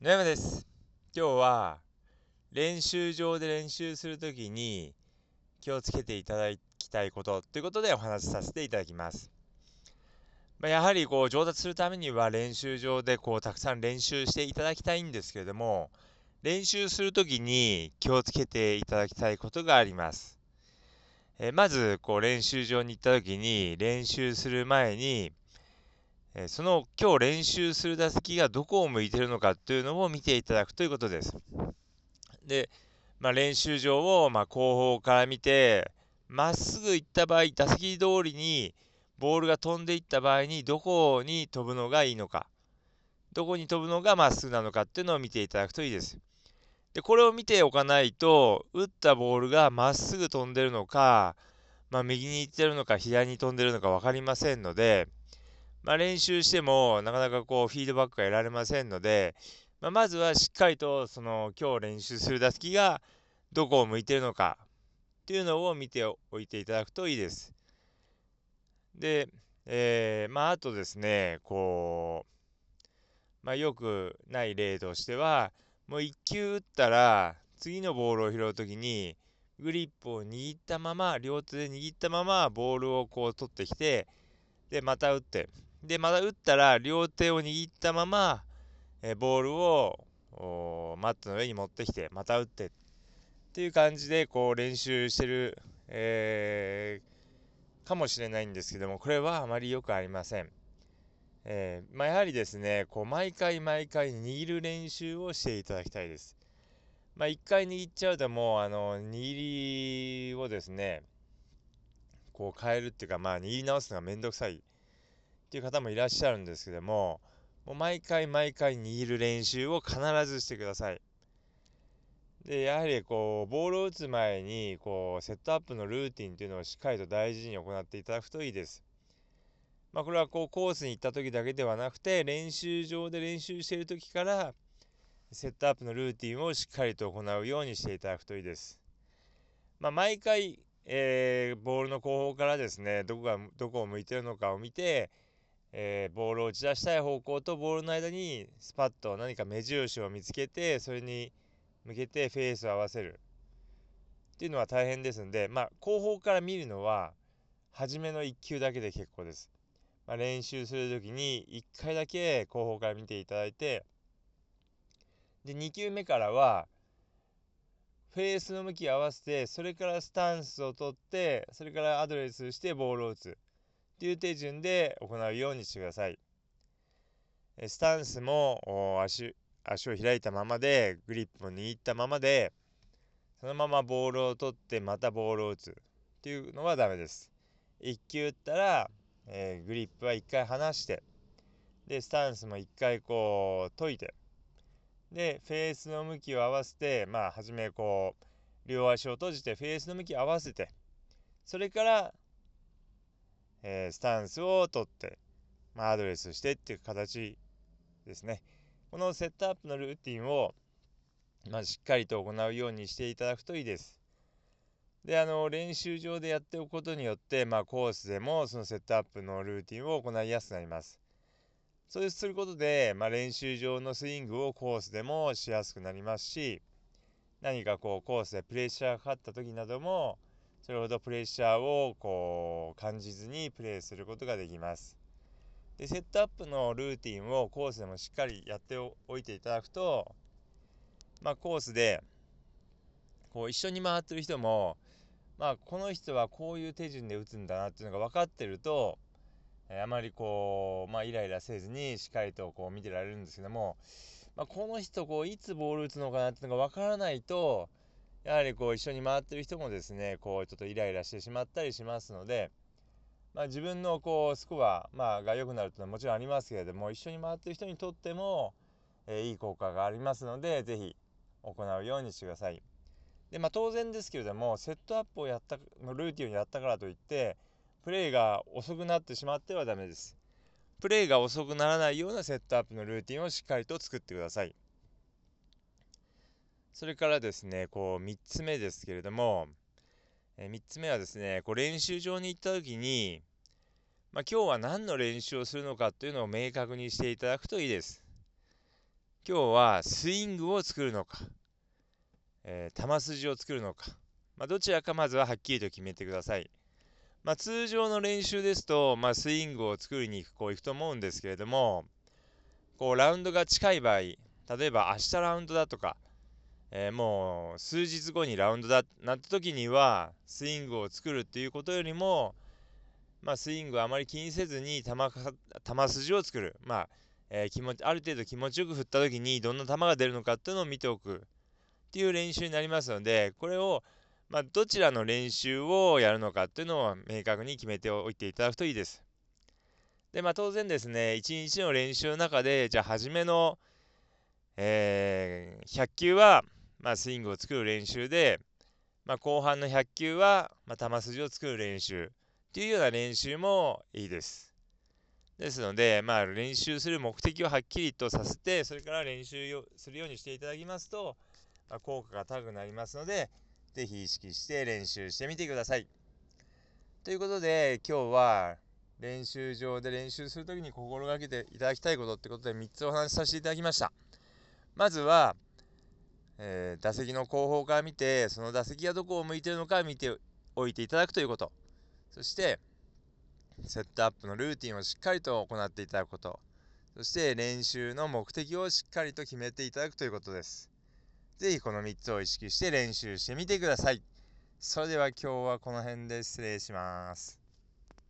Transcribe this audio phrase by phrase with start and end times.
[0.00, 0.64] 野山です。
[1.12, 1.78] 今日は
[2.52, 4.94] 練習場で練習するときに
[5.60, 9.28] 気をつけていただきたいことということでお話しさせていただきます。
[10.60, 15.90] まあ、やはりこう上達するためには練習場でこうたくさん練習していただきたいんですけれども
[16.44, 20.38] 練習するときに気をつけていただきたいことがあります。
[21.40, 25.32] えまずこう練習場に行ったときに練習する前に
[26.34, 31.36] えその今日練習する打席がどこを向いてるのかというのを見ていただくということです。
[32.46, 32.70] で、
[33.20, 35.90] まあ、練習場をま後方から見て、
[36.28, 38.74] まっすぐ行った場合、打席通りに
[39.18, 42.46] ボールが飛んでいった場合にどこに飛ぶのがいいのか、
[43.32, 46.18] どこに飛ぶのがまっすぐなのかっていうのを見ていただくといいです。
[46.94, 51.34] で、これを見ておかないと、打ったボールがまっすぐ飛んでるのか、
[51.90, 55.08] まあ、右に行ってるのか左に飛んでるのか分かりませんので、
[55.88, 59.34] まあ、練習してもなかなかこうフィードバックが得られませんので、
[59.80, 63.00] まあ、まずはしっかりとその今日練習する打席が
[63.54, 64.66] どこを向いているのかっ
[65.24, 67.54] ていうのを見ておいていただくといいです。
[68.96, 69.30] で、
[69.64, 72.26] えー、まああとですねこ
[73.42, 75.52] う、まあ、よくない例としては
[75.86, 79.16] もう1球打ったら次のボールを拾う時に
[79.58, 84.06] グリップを握ったまま両手で握ったままボールをこう取ってきて
[84.68, 85.48] でまた打って
[85.82, 88.42] で、また打ったら、両手を握ったまま、
[89.02, 90.04] えボールを
[90.98, 92.70] マットの上に持ってきて、また打ってっ
[93.52, 100.50] ていう感じで、こう練習してる、えー、かもしれないんですけども、これはあまりよくありません。
[101.44, 106.36] えー、まあ、やはりですね、こう毎回毎回握る練習をしていただきたいです。
[107.16, 111.02] まあ、1回握っちゃうともう、あの、握りをですね、
[112.32, 114.62] こう変えるっていうか、まあ、握り直すのがめんどくさい。
[115.48, 117.22] っていう方もいらっしゃるんですけども、
[117.64, 121.00] もう毎回毎回握る練習を必ずしてください。
[122.44, 128.84] で、やはりこう、ボールを打つ前に、こう、セットアップのルーティンっていうのをしっかりと大事に行っていただくといいです。
[129.94, 134.54] まあ、これはこう、コースに行った時だけではなくて、練習場で練習している時から、
[135.32, 138.78] セットアップのルーティンをしっかりと行うようにしていただくといいです。
[139.80, 145.10] まあ、毎回、えー、ボールの後方からですね、どこが、どこを向いてるのかを見て、
[145.72, 151.32] えー、ボールを打ち出したい方向とボールの間にスパッと何か目印を見つけてそれに
[151.84, 153.20] 向けてフェースを合わせる
[154.34, 157.12] っていうのは大変ですんで、まあ、後方から見るのは
[157.72, 159.50] 初めの1球だけで結構です。
[160.06, 161.46] まあ、練習する時に
[161.76, 163.84] 1回だけ後方から見ていただいて
[165.44, 166.66] で2球目からは
[168.14, 173.38] フェースの向きを合わせてそれからスタンスを取ってそれからアドレスしてボールを打つ
[173.98, 176.20] っていう手順で行うようにしてください。
[177.66, 182.52] スタンスも足足を開いたままでグリップを握ったままで
[183.40, 185.74] そのままボールを取ってまたボールを打つっ
[186.22, 187.32] ていうのはダメです。
[187.80, 188.90] 1球打ったら、
[189.26, 191.02] えー、グリップは1回離して
[191.88, 194.14] でスタンスも1回こう解いて
[195.10, 198.24] でフェースの向きを合わせてまあ初めこう
[198.68, 200.68] 両足を閉じてフェースの向きを合わせて
[201.44, 202.14] それから
[203.62, 205.18] えー、スタンスを取って、
[205.74, 207.36] まあ、アドレスしてっていう形
[208.06, 208.42] ですね。
[208.90, 210.54] このセットアップのルーティンを、
[211.50, 214.00] まあ、しっかりと行うようにしていただくといいです。
[215.04, 221.00] で、あの、練習場でやっておくことによって、まあ、コースでもそのセットアップのルーティンを行いやすくなります。
[221.88, 226.60] そうすることで、まあ、練習場のスイングをコースでもしやすくなりますし、
[227.40, 230.18] 何かこうコースでプレッシャーがかかった時なども、
[230.60, 234.98] それほどプレッシャーをこう感じずにプレーすることができます。
[235.78, 240.14] でセットアップのルーティンをコースでもしっかりやっておいていただくと、
[241.22, 242.02] まあ、コースで
[243.30, 244.76] こう一緒に回ってる人も、
[245.38, 248.98] まあ、この人はこういう手順で打つんだなっていうのが分かってると、
[249.70, 253.76] あまりこう、まあ、イライラせずにしっかりとこう見てられるんですけども、
[254.34, 257.68] まあ、この人こういつボール打つのかなっていうのが分からないと
[258.28, 262.50] やはりこう一緒に回ってる人もですねこうちょっとイライラしてしまったりしますので、
[263.32, 268.52] まあ、自分のこうスコア、まあ、が良くなるというのはもちろんありますけれども一緒に回ってる人にとっても、
[269.06, 270.94] えー、いい効果がありますので是非
[271.42, 272.60] 行うようにしてください。
[273.30, 277.38] でまあ、当然ですけれどもセットアップをやったルーティンをやったからといって
[277.82, 280.18] プレーが遅くなってしまってはダメです。
[280.82, 284.54] プレーが遅くならないようなセットアップのルーティンをしっかりと作ってください。
[286.78, 289.48] それからですね、こう、3つ目ですけれども、
[290.36, 293.20] えー、3つ目はですね、こう練習場に行った時に、
[294.12, 298.00] まあ、今日は何の練習をするのかというのを明確にしていただくといいです。
[299.28, 301.18] 今日はスイングを作るのか、
[302.44, 303.90] えー、球筋を作るのか、
[304.36, 306.48] まあ、どちらかまずははっきりと決めてください。
[307.24, 311.86] まあ、通常の練習ですと、まあ、スイングを作りに行くこう行くと思うんですけれども
[312.78, 314.16] こうラウンドが近い場合例
[314.60, 315.96] えば明日ラウンドだとか、
[316.70, 322.34] えー、もう数日後にラウンドだなった時にはスイングを作るっていうことよりも、
[323.22, 326.88] まあ、スイングをあまり気にせずに球球筋を作る、まあ
[327.30, 333.82] えー、気持ちある程度気持ちよく振った時にどんな球が出るのかっていうのを見ておくっていう練習になりますのでこれを
[334.30, 339.02] まあ、どちらの練習をやるのかっていうのを明確に決めておいていただくといいです。
[340.12, 343.58] で、まあ、当然ですね、1日の練習の中で、じゃあ、初めの、
[344.58, 346.44] えー、100球は、
[346.80, 348.40] まあ、スイングを作る練習で、
[349.04, 352.08] まあ、後半の100球は、まあ、球筋を作る練習っ
[352.52, 354.52] ていうような練習もいいです。
[355.38, 361.16] ですので、まあ、練習する目的をはっきりとさせて、それから練習をするようにしていただきますと、
[361.68, 363.28] まあ、効果が高くなりますので、
[363.74, 365.86] ぜひ意識して練習してみてください。
[367.04, 368.56] ということで今日は
[369.00, 373.92] 練習場で練習する時に心がけていただきたいことってことで3つお話しさせていただきました。
[374.74, 375.36] まずは、
[376.38, 380.16] えー、打席の後方から見てその打席がどこを向いてるのか見て
[380.56, 381.50] おいていただくということ
[382.12, 382.58] そして
[383.64, 386.38] セットアップのルーティンをしっかりと行っていただくこと
[386.96, 390.68] そして練習の目的をしっかりと決めていただくということです
[391.38, 394.02] ぜひこの3つを意識して練習してみてください。
[394.58, 397.47] それでは今日はこの辺で失礼します。